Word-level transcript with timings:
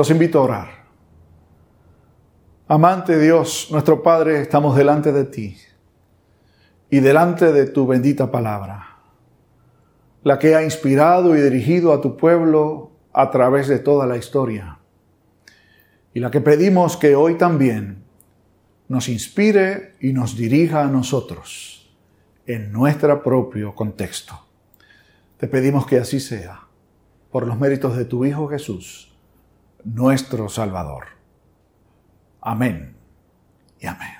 Los 0.00 0.10
invito 0.10 0.38
a 0.38 0.44
orar. 0.44 0.68
Amante 2.68 3.18
Dios, 3.18 3.68
nuestro 3.70 4.02
Padre, 4.02 4.40
estamos 4.40 4.74
delante 4.74 5.12
de 5.12 5.24
ti 5.24 5.58
y 6.88 7.00
delante 7.00 7.52
de 7.52 7.66
tu 7.66 7.86
bendita 7.86 8.30
palabra, 8.30 8.96
la 10.22 10.38
que 10.38 10.54
ha 10.54 10.62
inspirado 10.64 11.36
y 11.36 11.42
dirigido 11.42 11.92
a 11.92 12.00
tu 12.00 12.16
pueblo 12.16 12.92
a 13.12 13.30
través 13.30 13.68
de 13.68 13.78
toda 13.78 14.06
la 14.06 14.16
historia, 14.16 14.78
y 16.14 16.20
la 16.20 16.30
que 16.30 16.40
pedimos 16.40 16.96
que 16.96 17.14
hoy 17.14 17.34
también 17.34 18.02
nos 18.88 19.06
inspire 19.10 19.96
y 20.00 20.14
nos 20.14 20.34
dirija 20.34 20.80
a 20.80 20.86
nosotros 20.86 21.94
en 22.46 22.72
nuestro 22.72 23.22
propio 23.22 23.74
contexto. 23.74 24.46
Te 25.36 25.46
pedimos 25.46 25.86
que 25.86 25.98
así 25.98 26.20
sea, 26.20 26.68
por 27.30 27.46
los 27.46 27.60
méritos 27.60 27.98
de 27.98 28.06
tu 28.06 28.24
Hijo 28.24 28.48
Jesús, 28.48 29.09
nuestro 29.84 30.48
Salvador. 30.48 31.06
Amén 32.40 32.96
y 33.78 33.86
amén. 33.86 34.14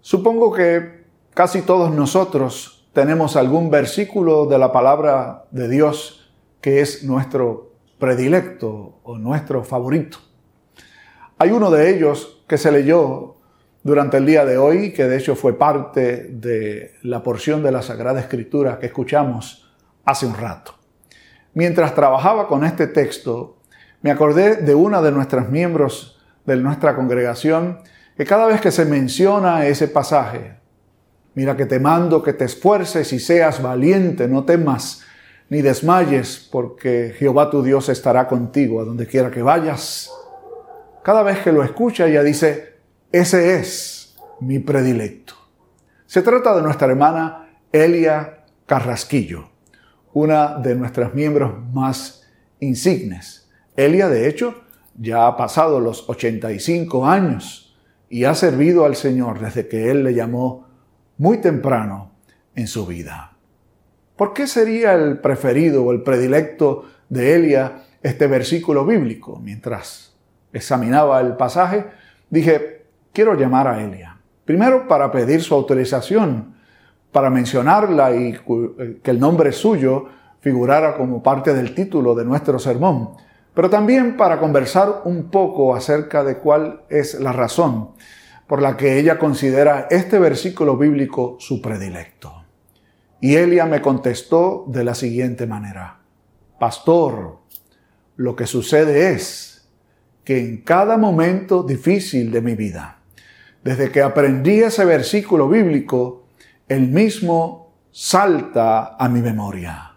Supongo 0.00 0.52
que 0.52 1.04
casi 1.32 1.62
todos 1.62 1.90
nosotros 1.90 2.88
tenemos 2.92 3.36
algún 3.36 3.70
versículo 3.70 4.46
de 4.46 4.58
la 4.58 4.72
palabra 4.72 5.46
de 5.50 5.68
Dios 5.68 6.32
que 6.60 6.80
es 6.80 7.04
nuestro 7.04 7.72
predilecto 7.98 9.00
o 9.02 9.18
nuestro 9.18 9.64
favorito. 9.64 10.18
Hay 11.38 11.50
uno 11.50 11.70
de 11.70 11.94
ellos 11.94 12.42
que 12.46 12.58
se 12.58 12.70
leyó 12.70 13.36
durante 13.82 14.16
el 14.16 14.26
día 14.26 14.44
de 14.44 14.56
hoy, 14.56 14.92
que 14.92 15.04
de 15.04 15.18
hecho 15.18 15.36
fue 15.36 15.58
parte 15.58 16.28
de 16.30 16.94
la 17.02 17.22
porción 17.22 17.62
de 17.62 17.72
la 17.72 17.82
Sagrada 17.82 18.20
Escritura 18.20 18.78
que 18.78 18.86
escuchamos 18.86 19.74
hace 20.04 20.26
un 20.26 20.34
rato. 20.34 20.74
Mientras 21.52 21.94
trabajaba 21.94 22.48
con 22.48 22.64
este 22.64 22.86
texto, 22.86 23.58
me 24.04 24.10
acordé 24.10 24.56
de 24.56 24.74
una 24.74 25.00
de 25.00 25.10
nuestras 25.10 25.48
miembros 25.48 26.20
de 26.44 26.56
nuestra 26.56 26.94
congregación 26.94 27.78
que 28.18 28.26
cada 28.26 28.44
vez 28.44 28.60
que 28.60 28.70
se 28.70 28.84
menciona 28.84 29.66
ese 29.66 29.88
pasaje, 29.88 30.58
mira 31.32 31.56
que 31.56 31.64
te 31.64 31.80
mando 31.80 32.22
que 32.22 32.34
te 32.34 32.44
esfuerces 32.44 33.14
y 33.14 33.18
seas 33.18 33.62
valiente, 33.62 34.28
no 34.28 34.44
temas 34.44 35.00
ni 35.48 35.62
desmayes, 35.62 36.46
porque 36.52 37.14
Jehová 37.18 37.48
tu 37.48 37.62
Dios 37.62 37.88
estará 37.88 38.28
contigo 38.28 38.82
a 38.82 38.84
donde 38.84 39.06
quiera 39.06 39.30
que 39.30 39.40
vayas. 39.40 40.10
Cada 41.02 41.22
vez 41.22 41.38
que 41.38 41.50
lo 41.50 41.64
escucha 41.64 42.06
ella 42.06 42.22
dice, 42.22 42.74
ese 43.10 43.56
es 43.56 44.16
mi 44.38 44.58
predilecto. 44.58 45.32
Se 46.04 46.20
trata 46.20 46.54
de 46.54 46.60
nuestra 46.60 46.88
hermana 46.88 47.56
Elia 47.72 48.44
Carrasquillo, 48.66 49.48
una 50.12 50.58
de 50.58 50.74
nuestras 50.74 51.14
miembros 51.14 51.54
más 51.72 52.28
insignes. 52.60 53.43
Elia, 53.76 54.08
de 54.08 54.28
hecho, 54.28 54.62
ya 54.96 55.26
ha 55.26 55.36
pasado 55.36 55.80
los 55.80 56.08
85 56.08 57.06
años 57.06 57.76
y 58.08 58.24
ha 58.24 58.34
servido 58.34 58.84
al 58.84 58.94
Señor 58.94 59.40
desde 59.40 59.66
que 59.66 59.90
Él 59.90 60.04
le 60.04 60.14
llamó 60.14 60.68
muy 61.18 61.38
temprano 61.38 62.12
en 62.54 62.66
su 62.68 62.86
vida. 62.86 63.36
¿Por 64.16 64.32
qué 64.32 64.46
sería 64.46 64.94
el 64.94 65.18
preferido 65.18 65.84
o 65.84 65.92
el 65.92 66.02
predilecto 66.02 66.84
de 67.08 67.34
Elia 67.34 67.82
este 68.02 68.28
versículo 68.28 68.86
bíblico? 68.86 69.40
Mientras 69.42 70.14
examinaba 70.52 71.20
el 71.20 71.34
pasaje, 71.36 71.86
dije, 72.30 72.86
quiero 73.12 73.34
llamar 73.34 73.66
a 73.66 73.82
Elia. 73.82 74.16
Primero 74.44 74.86
para 74.86 75.10
pedir 75.10 75.42
su 75.42 75.54
autorización, 75.54 76.54
para 77.10 77.30
mencionarla 77.30 78.14
y 78.14 78.38
que 79.02 79.10
el 79.10 79.18
nombre 79.18 79.50
suyo 79.50 80.06
figurara 80.40 80.96
como 80.96 81.22
parte 81.22 81.54
del 81.54 81.74
título 81.74 82.14
de 82.14 82.24
nuestro 82.24 82.58
sermón, 82.58 83.16
pero 83.54 83.70
también 83.70 84.16
para 84.16 84.38
conversar 84.38 85.02
un 85.04 85.30
poco 85.30 85.74
acerca 85.74 86.24
de 86.24 86.38
cuál 86.38 86.82
es 86.90 87.14
la 87.20 87.32
razón 87.32 87.90
por 88.46 88.60
la 88.60 88.76
que 88.76 88.98
ella 88.98 89.18
considera 89.18 89.86
este 89.90 90.18
versículo 90.18 90.76
bíblico 90.76 91.36
su 91.38 91.62
predilecto. 91.62 92.44
Y 93.20 93.36
Elia 93.36 93.64
me 93.64 93.80
contestó 93.80 94.64
de 94.66 94.84
la 94.84 94.94
siguiente 94.94 95.46
manera, 95.46 96.00
Pastor, 96.58 97.38
lo 98.16 98.36
que 98.36 98.46
sucede 98.46 99.12
es 99.12 99.68
que 100.24 100.38
en 100.38 100.62
cada 100.62 100.98
momento 100.98 101.62
difícil 101.62 102.30
de 102.32 102.40
mi 102.40 102.54
vida, 102.54 102.98
desde 103.62 103.90
que 103.90 104.02
aprendí 104.02 104.60
ese 104.60 104.84
versículo 104.84 105.48
bíblico, 105.48 106.26
el 106.68 106.88
mismo 106.88 107.74
salta 107.90 108.96
a 108.96 109.08
mi 109.08 109.20
memoria. 109.20 109.96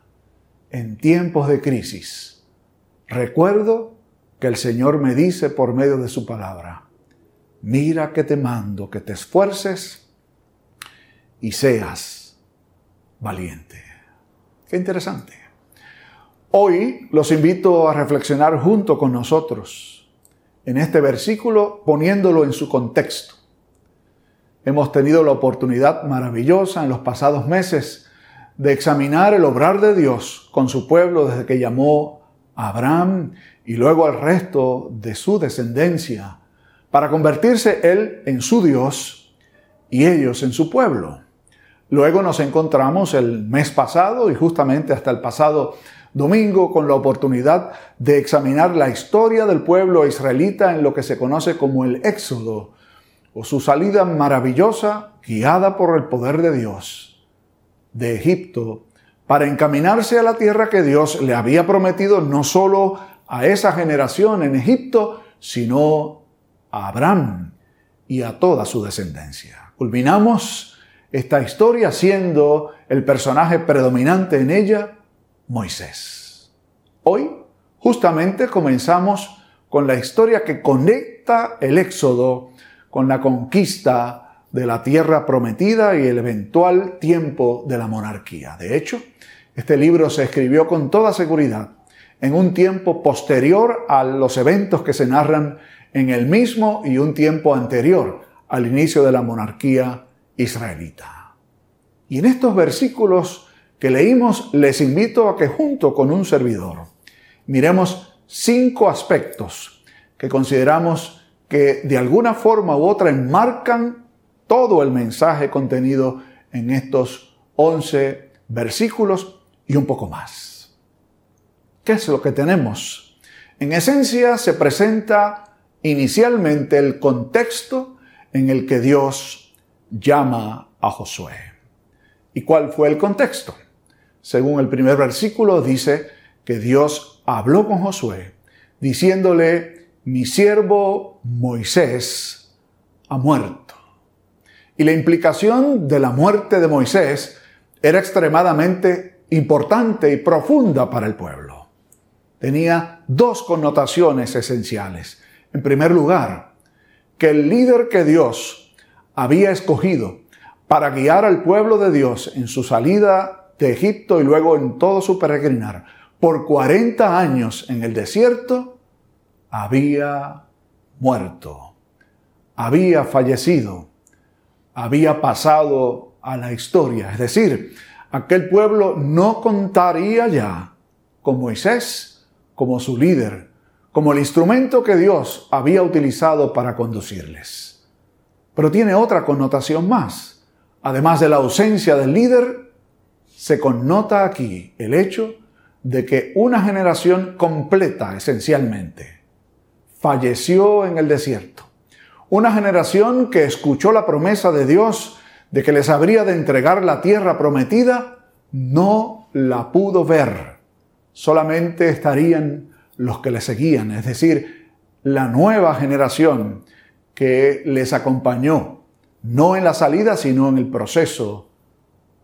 En 0.69 0.97
tiempos 0.97 1.47
de 1.47 1.61
crisis, 1.61 2.36
recuerdo 3.07 3.95
que 4.39 4.47
el 4.47 4.55
Señor 4.55 4.99
me 4.99 5.15
dice 5.15 5.49
por 5.49 5.73
medio 5.73 5.97
de 5.97 6.07
su 6.07 6.25
palabra, 6.25 6.85
mira 7.61 8.13
que 8.13 8.23
te 8.23 8.37
mando 8.37 8.89
que 8.89 9.01
te 9.01 9.13
esfuerces 9.13 10.07
y 11.41 11.51
seas 11.51 12.37
valiente. 13.19 13.83
Qué 14.67 14.77
interesante. 14.77 15.33
Hoy 16.51 17.09
los 17.11 17.31
invito 17.31 17.89
a 17.89 17.93
reflexionar 17.93 18.59
junto 18.59 18.97
con 18.97 19.11
nosotros 19.11 20.09
en 20.65 20.77
este 20.77 21.01
versículo 21.01 21.83
poniéndolo 21.85 22.43
en 22.43 22.53
su 22.53 22.69
contexto. 22.69 23.35
Hemos 24.65 24.91
tenido 24.91 25.23
la 25.23 25.31
oportunidad 25.31 26.03
maravillosa 26.03 26.83
en 26.83 26.89
los 26.89 26.99
pasados 26.99 27.47
meses 27.47 28.09
de 28.57 28.73
examinar 28.73 29.33
el 29.33 29.45
obrar 29.45 29.79
de 29.79 29.95
Dios 29.95 30.49
con 30.51 30.67
su 30.67 30.87
pueblo 30.87 31.27
desde 31.27 31.45
que 31.45 31.59
llamó 31.59 32.16
Abraham 32.57 33.33
y 33.65 33.75
luego 33.75 34.07
al 34.07 34.19
resto 34.19 34.89
de 34.91 35.15
su 35.15 35.39
descendencia 35.39 36.39
para 36.91 37.09
convertirse 37.09 37.79
él 37.83 38.23
en 38.25 38.41
su 38.41 38.63
Dios 38.63 39.33
y 39.89 40.05
ellos 40.05 40.41
en 40.43 40.51
su 40.51 40.69
pueblo. 40.69 41.21
Luego 41.89 42.21
nos 42.21 42.39
encontramos 42.39 43.13
el 43.13 43.43
mes 43.43 43.69
pasado 43.71 44.29
y 44.29 44.35
justamente 44.35 44.91
hasta 44.91 45.11
el 45.11 45.21
pasado 45.21 45.75
domingo 46.13 46.71
con 46.71 46.87
la 46.87 46.95
oportunidad 46.95 47.71
de 47.99 48.17
examinar 48.17 48.75
la 48.75 48.89
historia 48.89 49.45
del 49.45 49.61
pueblo 49.61 50.07
israelita 50.07 50.75
en 50.75 50.81
lo 50.81 50.93
que 50.93 51.03
se 51.03 51.17
conoce 51.17 51.57
como 51.57 51.85
el 51.85 52.01
Éxodo, 52.03 52.73
o 53.33 53.43
su 53.43 53.59
salida 53.59 54.03
maravillosa 54.03 55.13
guiada 55.25 55.77
por 55.77 55.95
el 55.95 56.05
poder 56.05 56.41
de 56.41 56.57
Dios 56.57 57.17
de 57.93 58.15
Egipto 58.15 58.86
para 59.27 59.45
encaminarse 59.45 60.17
a 60.17 60.23
la 60.23 60.35
tierra 60.35 60.69
que 60.69 60.81
Dios 60.81 61.21
le 61.21 61.35
había 61.35 61.67
prometido 61.67 62.21
no 62.21 62.43
solo 62.43 62.99
a 63.27 63.45
esa 63.45 63.73
generación 63.73 64.41
en 64.41 64.55
Egipto, 64.55 65.21
sino 65.39 66.23
a 66.71 66.87
Abraham 66.87 67.51
y 68.07 68.21
a 68.21 68.39
toda 68.39 68.65
su 68.65 68.83
descendencia. 68.83 69.73
Culminamos 69.75 70.77
esta 71.11 71.41
historia 71.41 71.91
siendo 71.91 72.71
el 72.87 73.03
personaje 73.03 73.59
predominante 73.59 74.39
en 74.39 74.49
ella 74.49 74.97
Moisés. 75.47 76.51
Hoy 77.03 77.29
justamente 77.79 78.47
comenzamos 78.47 79.43
con 79.69 79.87
la 79.87 79.95
historia 79.95 80.43
que 80.43 80.61
conecta 80.61 81.57
el 81.59 81.77
éxodo 81.77 82.51
con 82.89 83.09
la 83.09 83.19
conquista 83.19 84.43
de 84.51 84.65
la 84.65 84.81
tierra 84.81 85.25
prometida 85.25 85.97
y 85.97 86.07
el 86.07 86.17
eventual 86.17 86.97
tiempo 86.99 87.65
de 87.67 87.77
la 87.77 87.87
monarquía. 87.87 88.55
De 88.57 88.77
hecho, 88.77 89.01
este 89.57 89.75
libro 89.75 90.11
se 90.11 90.23
escribió 90.23 90.67
con 90.67 90.91
toda 90.91 91.11
seguridad 91.11 91.71
en 92.21 92.35
un 92.35 92.53
tiempo 92.53 93.01
posterior 93.01 93.87
a 93.89 94.03
los 94.03 94.37
eventos 94.37 94.83
que 94.83 94.93
se 94.93 95.07
narran 95.07 95.57
en 95.93 96.11
el 96.11 96.27
mismo 96.27 96.83
y 96.85 96.99
un 96.99 97.15
tiempo 97.15 97.55
anterior 97.55 98.21
al 98.47 98.67
inicio 98.67 99.01
de 99.01 99.11
la 99.11 99.23
monarquía 99.23 100.05
israelita. 100.37 101.33
Y 102.07 102.19
en 102.19 102.25
estos 102.25 102.55
versículos 102.55 103.47
que 103.79 103.89
leímos 103.89 104.53
les 104.53 104.79
invito 104.79 105.27
a 105.27 105.35
que 105.35 105.47
junto 105.47 105.95
con 105.95 106.11
un 106.11 106.23
servidor 106.23 106.83
miremos 107.47 108.19
cinco 108.27 108.91
aspectos 108.91 109.83
que 110.19 110.29
consideramos 110.29 111.25
que 111.49 111.81
de 111.83 111.97
alguna 111.97 112.35
forma 112.35 112.77
u 112.77 112.83
otra 112.83 113.09
enmarcan 113.09 114.05
todo 114.45 114.83
el 114.83 114.91
mensaje 114.91 115.49
contenido 115.49 116.21
en 116.51 116.69
estos 116.69 117.39
once 117.55 118.29
versículos 118.47 119.37
y 119.67 119.75
un 119.75 119.85
poco 119.85 120.07
más. 120.07 120.75
¿Qué 121.83 121.93
es 121.93 122.07
lo 122.07 122.21
que 122.21 122.31
tenemos? 122.31 123.19
En 123.59 123.73
esencia 123.73 124.37
se 124.37 124.53
presenta 124.53 125.57
inicialmente 125.83 126.77
el 126.77 126.99
contexto 126.99 127.97
en 128.33 128.49
el 128.49 128.65
que 128.65 128.79
Dios 128.79 129.55
llama 129.89 130.69
a 130.79 130.91
Josué. 130.91 131.35
¿Y 132.33 132.43
cuál 132.43 132.71
fue 132.71 132.87
el 132.89 132.97
contexto? 132.97 133.55
Según 134.21 134.59
el 134.59 134.67
primer 134.67 134.97
versículo 134.97 135.61
dice 135.61 136.07
que 136.43 136.59
Dios 136.59 137.23
habló 137.25 137.67
con 137.67 137.79
Josué 137.79 138.35
diciéndole, 138.79 139.87
mi 140.05 140.25
siervo 140.25 141.19
Moisés 141.23 142.55
ha 143.09 143.17
muerto. 143.17 143.75
Y 144.77 144.83
la 144.83 144.91
implicación 144.91 145.87
de 145.87 145.99
la 145.99 146.11
muerte 146.11 146.59
de 146.59 146.67
Moisés 146.67 147.39
era 147.81 147.99
extremadamente 147.99 149.16
importante 149.29 150.11
y 150.11 150.17
profunda 150.17 150.89
para 150.89 151.07
el 151.07 151.15
pueblo. 151.15 151.67
tenía 152.39 153.01
dos 153.07 153.41
connotaciones 153.41 154.35
esenciales. 154.35 155.23
En 155.53 155.63
primer 155.63 155.89
lugar, 155.91 156.53
que 157.17 157.31
el 157.31 157.49
líder 157.49 157.89
que 157.89 158.03
Dios 158.03 158.75
había 159.15 159.49
escogido 159.49 160.19
para 160.67 160.91
guiar 160.91 161.25
al 161.25 161.41
pueblo 161.41 161.79
de 161.79 161.91
Dios 161.91 162.31
en 162.35 162.47
su 162.47 162.63
salida 162.63 163.53
de 163.57 163.71
Egipto 163.71 164.21
y 164.21 164.23
luego 164.23 164.55
en 164.55 164.77
todo 164.77 165.01
su 165.01 165.17
peregrinar 165.17 165.85
por 166.19 166.45
40 166.45 167.19
años 167.19 167.65
en 167.69 167.83
el 167.83 167.93
desierto, 167.93 168.79
había 169.49 170.43
muerto, 170.99 171.75
había 172.55 173.03
fallecido, 173.03 173.89
había 174.73 175.21
pasado 175.21 176.15
a 176.21 176.37
la 176.37 176.51
historia. 176.53 177.11
Es 177.11 177.19
decir, 177.19 177.75
aquel 178.11 178.49
pueblo 178.49 178.95
no 178.97 179.41
contaría 179.41 180.27
ya 180.27 180.73
con 181.21 181.39
Moisés 181.39 182.27
como 182.55 182.79
su 182.79 182.97
líder, 182.97 183.49
como 183.91 184.13
el 184.13 184.19
instrumento 184.19 184.83
que 184.83 184.95
Dios 184.95 185.47
había 185.51 185.83
utilizado 185.83 186.53
para 186.53 186.75
conducirles. 186.75 187.87
Pero 188.55 188.71
tiene 188.71 188.93
otra 188.95 189.25
connotación 189.25 189.87
más. 189.87 190.43
Además 190.81 191.19
de 191.19 191.29
la 191.29 191.37
ausencia 191.37 191.95
del 191.95 192.13
líder, 192.13 192.71
se 193.27 193.59
connota 193.59 194.25
aquí 194.25 194.73
el 194.77 194.93
hecho 194.93 195.35
de 195.83 196.05
que 196.05 196.31
una 196.35 196.61
generación 196.61 197.35
completa, 197.37 198.15
esencialmente, 198.15 199.21
falleció 199.99 200.85
en 200.85 200.97
el 200.97 201.07
desierto. 201.07 201.63
Una 202.29 202.51
generación 202.51 203.29
que 203.29 203.45
escuchó 203.45 203.91
la 203.91 204.05
promesa 204.05 204.51
de 204.51 204.65
Dios 204.65 205.16
de 205.51 205.63
que 205.63 205.71
les 205.71 205.89
habría 205.89 206.23
de 206.23 206.33
entregar 206.33 206.83
la 206.83 207.01
tierra 207.01 207.37
prometida, 207.37 208.29
no 208.51 209.29
la 209.33 209.71
pudo 209.71 210.05
ver. 210.05 210.57
Solamente 211.13 211.89
estarían 211.89 212.69
los 212.97 213.19
que 213.19 213.31
le 213.31 213.41
seguían, 213.41 213.91
es 213.91 214.05
decir, 214.05 214.71
la 215.03 215.27
nueva 215.27 215.75
generación 215.75 216.63
que 217.13 217.63
les 217.65 217.93
acompañó, 217.93 218.81
no 219.23 219.55
en 219.55 219.63
la 219.63 219.73
salida, 219.73 220.17
sino 220.17 220.49
en 220.49 220.57
el 220.57 220.67
proceso 220.67 221.47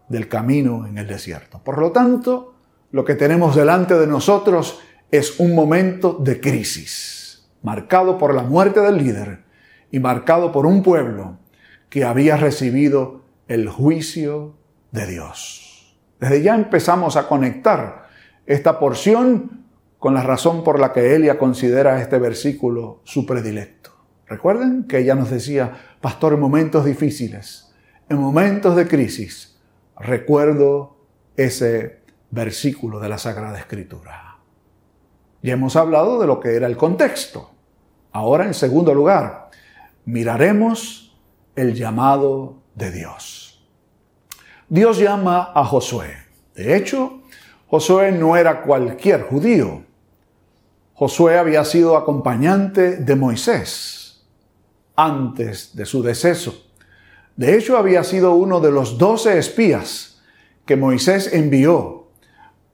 del 0.09 0.27
camino 0.27 0.85
en 0.85 0.97
el 0.97 1.07
desierto. 1.07 1.59
Por 1.63 1.79
lo 1.79 1.91
tanto, 1.91 2.53
lo 2.91 3.03
que 3.03 3.15
tenemos 3.15 3.55
delante 3.55 3.95
de 3.95 4.07
nosotros 4.07 4.79
es 5.11 5.39
un 5.39 5.55
momento 5.55 6.13
de 6.13 6.39
crisis, 6.39 7.49
marcado 7.61 8.17
por 8.17 8.33
la 8.33 8.43
muerte 8.43 8.79
del 8.81 8.97
líder 8.97 9.43
y 9.91 9.99
marcado 9.99 10.51
por 10.51 10.65
un 10.65 10.83
pueblo 10.83 11.39
que 11.93 12.05
había 12.05 12.37
recibido 12.37 13.21
el 13.47 13.69
juicio 13.69 14.55
de 14.91 15.05
Dios. 15.05 15.95
Desde 16.19 16.41
ya 16.41 16.55
empezamos 16.55 17.17
a 17.17 17.27
conectar 17.27 18.07
esta 18.47 18.79
porción 18.79 19.67
con 19.99 20.15
la 20.15 20.23
razón 20.23 20.63
por 20.63 20.79
la 20.79 20.91
que 20.91 21.15
Elia 21.15 21.37
considera 21.37 22.01
este 22.01 22.17
versículo 22.17 23.01
su 23.03 23.27
predilecto. 23.27 23.91
Recuerden 24.25 24.85
que 24.85 24.97
ella 24.97 25.13
nos 25.13 25.29
decía, 25.29 25.71
pastor, 26.01 26.33
en 26.33 26.39
momentos 26.39 26.83
difíciles, 26.83 27.71
en 28.09 28.17
momentos 28.17 28.75
de 28.75 28.87
crisis, 28.87 29.61
recuerdo 29.99 30.97
ese 31.37 31.99
versículo 32.31 32.99
de 33.01 33.09
la 33.09 33.19
Sagrada 33.19 33.59
Escritura. 33.59 34.39
Ya 35.43 35.53
hemos 35.53 35.75
hablado 35.75 36.19
de 36.19 36.25
lo 36.25 36.39
que 36.39 36.55
era 36.55 36.65
el 36.65 36.75
contexto. 36.75 37.51
Ahora, 38.11 38.47
en 38.47 38.55
segundo 38.55 38.95
lugar, 38.95 39.51
miraremos 40.05 41.03
el 41.55 41.73
llamado 41.73 42.61
de 42.75 42.91
Dios. 42.91 43.65
Dios 44.69 44.97
llama 44.97 45.51
a 45.53 45.63
Josué. 45.65 46.15
De 46.55 46.75
hecho, 46.75 47.21
Josué 47.67 48.11
no 48.11 48.37
era 48.37 48.61
cualquier 48.61 49.23
judío. 49.23 49.83
Josué 50.93 51.37
había 51.37 51.65
sido 51.65 51.97
acompañante 51.97 52.97
de 52.97 53.15
Moisés 53.15 54.25
antes 54.95 55.75
de 55.75 55.85
su 55.85 56.03
deceso. 56.03 56.67
De 57.35 57.57
hecho, 57.57 57.77
había 57.77 58.03
sido 58.03 58.35
uno 58.35 58.59
de 58.59 58.71
los 58.71 58.97
doce 58.97 59.37
espías 59.37 60.21
que 60.65 60.75
Moisés 60.75 61.33
envió 61.33 62.07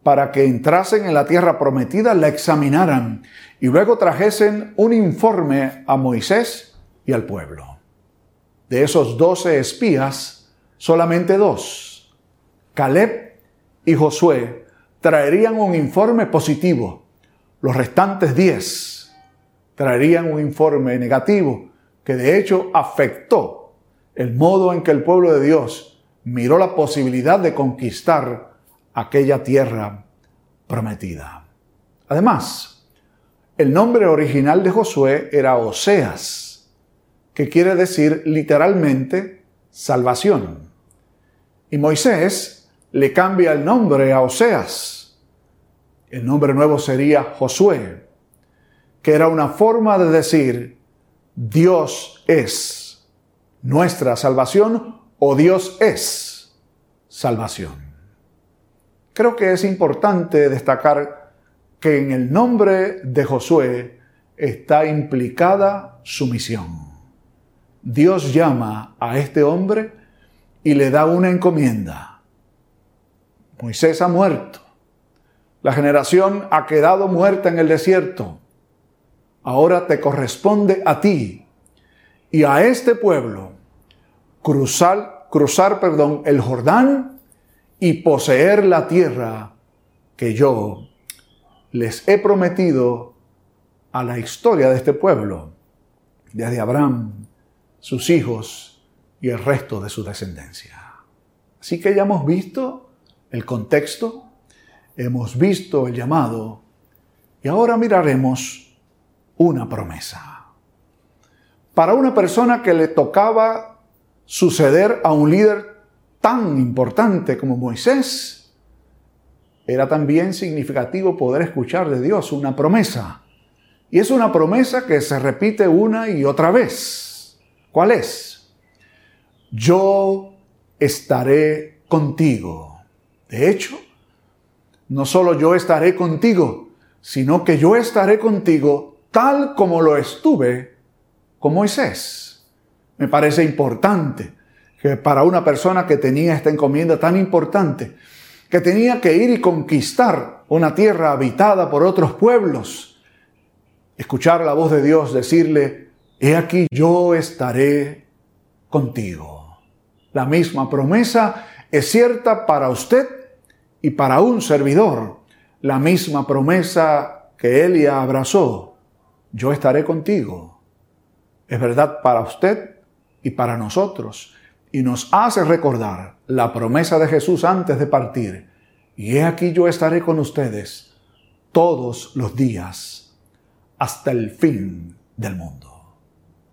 para 0.04 0.32
que 0.32 0.46
entrasen 0.46 1.06
en 1.06 1.14
la 1.14 1.26
tierra 1.26 1.58
prometida, 1.58 2.14
la 2.14 2.28
examinaran 2.28 3.24
y 3.60 3.68
luego 3.68 3.98
trajesen 3.98 4.74
un 4.76 4.94
informe 4.94 5.84
a 5.88 5.98
Moisés 5.98 6.78
y 7.06 7.14
al 7.14 7.24
pueblo. 7.24 7.79
De 8.70 8.84
esos 8.84 9.18
doce 9.18 9.60
espías, 9.60 10.52
solamente 10.78 11.38
dos, 11.38 12.16
Caleb 12.76 13.34
y 13.84 13.96
Josué, 13.96 14.66
traerían 15.02 15.60
un 15.60 15.74
informe 15.74 16.28
positivo. 16.28 17.04
Los 17.62 17.76
restantes 17.76 18.36
diez 18.36 19.12
traerían 19.76 20.32
un 20.32 20.40
informe 20.40 20.98
negativo 21.00 21.70
que 22.04 22.16
de 22.16 22.38
hecho 22.38 22.70
afectó 22.74 23.74
el 24.14 24.36
modo 24.36 24.72
en 24.74 24.84
que 24.84 24.92
el 24.92 25.04
pueblo 25.04 25.34
de 25.34 25.46
Dios 25.46 26.04
miró 26.24 26.58
la 26.58 26.76
posibilidad 26.76 27.40
de 27.40 27.54
conquistar 27.54 28.54
aquella 28.94 29.44
tierra 29.44 30.06
prometida. 30.68 31.48
Además, 32.08 32.86
el 33.58 33.74
nombre 33.74 34.06
original 34.06 34.64
de 34.64 34.70
Josué 34.70 35.30
era 35.32 35.58
Oseas, 35.58 36.49
que 37.40 37.48
quiere 37.48 37.74
decir 37.76 38.24
literalmente 38.26 39.46
salvación. 39.72 40.70
Y 41.72 41.78
Moisés 41.78 42.70
le 42.92 43.14
cambia 43.14 43.54
el 43.54 43.64
nombre 43.64 44.12
a 44.12 44.20
Oseas. 44.20 45.18
El 46.10 46.26
nombre 46.26 46.54
nuevo 46.54 46.78
sería 46.80 47.24
Josué, 47.24 48.10
que 49.02 49.14
era 49.14 49.30
una 49.30 49.48
forma 49.48 49.98
de 49.98 50.12
decir 50.12 50.80
Dios 51.34 52.26
es 52.28 53.08
nuestra 53.62 54.18
salvación 54.18 55.00
o 55.18 55.34
Dios 55.38 55.78
es 55.80 56.60
salvación. 57.08 57.94
Creo 59.14 59.38
que 59.38 59.54
es 59.54 59.64
importante 59.64 60.50
destacar 60.50 61.32
que 61.80 62.00
en 62.00 62.12
el 62.12 62.34
nombre 62.34 63.00
de 63.02 63.24
Josué 63.24 64.02
está 64.36 64.86
implicada 64.86 66.02
su 66.04 66.28
misión. 66.28 66.89
Dios 67.82 68.34
llama 68.34 68.96
a 69.00 69.18
este 69.18 69.44
hombre 69.44 69.94
y 70.64 70.74
le 70.74 70.92
da 70.92 71.06
una 71.06 71.30
encomienda. 71.30 72.22
Moisés 73.62 74.02
ha 74.02 74.08
muerto. 74.08 74.60
La 75.62 75.74
generación 75.74 76.48
ha 76.52 76.66
quedado 76.66 77.08
muerta 77.08 77.50
en 77.50 77.60
el 77.60 77.68
desierto. 77.68 78.40
Ahora 79.44 79.88
te 79.88 80.00
corresponde 80.00 80.82
a 80.86 81.02
ti 81.02 81.46
y 82.32 82.44
a 82.44 82.66
este 82.66 82.96
pueblo 82.96 83.52
cruzar, 84.42 85.28
cruzar 85.30 85.80
perdón, 85.80 86.22
el 86.26 86.40
Jordán 86.40 87.20
y 87.80 87.94
poseer 88.02 88.66
la 88.66 88.88
tierra 88.88 89.54
que 90.16 90.34
yo 90.34 90.90
les 91.72 92.08
he 92.08 92.18
prometido 92.18 93.14
a 93.92 94.04
la 94.04 94.20
historia 94.20 94.70
de 94.70 94.76
este 94.76 94.94
pueblo, 94.94 95.52
desde 96.34 96.60
Abraham, 96.60 97.28
sus 97.80 98.10
hijos 98.10 98.82
y 99.22 99.30
el 99.30 99.44
resto 99.44 99.80
de 99.80 99.90
su 99.90 100.04
descendencia. 100.04 100.96
Así 101.60 101.80
que 101.80 101.94
ya 101.94 102.04
hemos 102.04 102.26
visto 102.26 102.92
el 103.32 103.46
contexto, 103.46 104.26
hemos 104.96 105.38
visto 105.38 105.88
el 105.88 105.96
llamado 105.96 106.64
y 107.44 107.48
ahora 107.48 107.78
miraremos 107.78 108.78
una 109.38 109.68
promesa. 109.68 110.46
Para 111.74 111.94
una 111.94 112.14
persona 112.14 112.62
que 112.62 112.74
le 112.74 112.90
tocaba 112.90 113.80
suceder 114.26 115.02
a 115.04 115.14
un 115.14 115.32
líder 115.32 115.78
tan 116.20 116.58
importante 116.58 117.38
como 117.38 117.56
Moisés, 117.56 118.54
era 119.66 119.88
también 119.88 120.34
significativo 120.34 121.16
poder 121.16 121.44
escuchar 121.44 121.90
de 121.90 122.02
Dios 122.02 122.32
una 122.32 122.56
promesa. 122.56 123.22
Y 123.92 124.00
es 124.00 124.12
una 124.12 124.32
promesa 124.32 124.86
que 124.86 125.00
se 125.00 125.20
repite 125.20 125.68
una 125.68 126.10
y 126.10 126.26
otra 126.26 126.52
vez. 126.52 127.09
¿Cuál 127.72 127.92
es? 127.92 128.52
Yo 129.52 130.34
estaré 130.80 131.82
contigo. 131.88 132.80
De 133.30 133.50
hecho, 133.50 133.80
no 134.90 135.06
solo 135.06 135.38
yo 135.38 135.56
estaré 135.56 135.96
contigo, 135.96 136.70
sino 137.02 137.44
que 137.44 137.58
yo 137.58 137.76
estaré 137.76 138.20
contigo 138.20 138.98
tal 139.12 139.56
como 139.56 139.82
lo 139.82 139.98
estuve 139.98 140.76
con 141.38 141.54
Moisés. 141.54 142.46
Me 142.98 143.08
parece 143.08 143.44
importante 143.44 144.34
que 144.82 144.98
para 144.98 145.24
una 145.24 145.44
persona 145.44 145.86
que 145.86 145.98
tenía 145.98 146.36
esta 146.36 146.50
encomienda 146.50 147.00
tan 147.00 147.18
importante, 147.18 147.96
que 148.50 148.62
tenía 148.62 149.00
que 149.00 149.16
ir 149.16 149.30
y 149.30 149.42
conquistar 149.42 150.44
una 150.48 150.74
tierra 150.74 151.12
habitada 151.12 151.70
por 151.70 151.84
otros 151.84 152.14
pueblos, 152.14 153.00
escuchar 153.98 154.42
la 154.42 154.54
voz 154.54 154.72
de 154.72 154.82
Dios 154.82 155.14
decirle, 155.14 155.89
he 156.20 156.36
aquí 156.36 156.68
yo 156.72 157.16
estaré 157.16 158.06
contigo. 158.70 159.60
La 160.12 160.26
misma 160.26 160.70
promesa 160.70 161.46
es 161.72 161.90
cierta 161.90 162.46
para 162.46 162.70
usted 162.70 163.08
y 163.82 163.92
para 163.92 164.22
un 164.22 164.42
servidor. 164.42 165.20
La 165.62 165.80
misma 165.80 166.26
promesa 166.26 167.32
que 167.38 167.66
Elia 167.66 168.02
abrazó, 168.02 168.78
yo 169.32 169.52
estaré 169.52 169.84
contigo. 169.84 170.62
Es 171.48 171.60
verdad 171.60 172.02
para 172.02 172.22
usted 172.22 172.78
y 173.24 173.32
para 173.32 173.58
nosotros, 173.58 174.36
y 174.72 174.82
nos 174.82 175.10
hace 175.12 175.44
recordar 175.44 176.18
la 176.28 176.54
promesa 176.54 177.00
de 177.00 177.08
Jesús 177.08 177.44
antes 177.44 177.80
de 177.80 177.88
partir. 177.88 178.50
Y 178.96 179.18
he 179.18 179.24
aquí 179.24 179.52
yo 179.54 179.68
estaré 179.68 180.02
con 180.02 180.20
ustedes 180.20 180.94
todos 181.52 182.16
los 182.16 182.36
días 182.36 183.18
hasta 183.78 184.12
el 184.12 184.32
fin 184.32 184.96
del 185.18 185.36
mundo. 185.36 185.69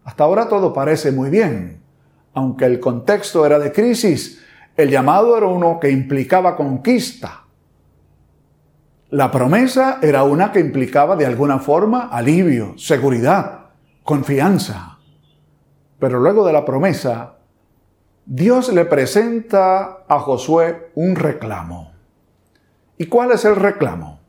Hasta 0.06 0.22
ahora 0.22 0.48
todo 0.48 0.72
parece 0.72 1.10
muy 1.10 1.30
bien, 1.30 1.82
aunque 2.32 2.64
el 2.64 2.78
contexto 2.78 3.44
era 3.44 3.58
de 3.58 3.72
crisis, 3.72 4.40
el 4.76 4.88
llamado 4.88 5.36
era 5.36 5.48
uno 5.48 5.80
que 5.80 5.90
implicaba 5.90 6.56
conquista. 6.56 7.42
La 9.10 9.32
promesa 9.32 9.98
era 10.00 10.22
una 10.22 10.52
que 10.52 10.60
implicaba 10.60 11.16
de 11.16 11.26
alguna 11.26 11.58
forma 11.58 12.06
alivio, 12.06 12.78
seguridad, 12.78 13.70
confianza. 14.04 14.98
Pero 15.98 16.20
luego 16.20 16.46
de 16.46 16.52
la 16.52 16.64
promesa, 16.64 17.38
Dios 18.24 18.72
le 18.72 18.84
presenta 18.84 20.04
a 20.06 20.20
Josué 20.20 20.92
un 20.94 21.16
reclamo. 21.16 21.90
¿Y 22.96 23.06
cuál 23.06 23.32
es 23.32 23.44
el 23.44 23.56
reclamo? 23.56 24.20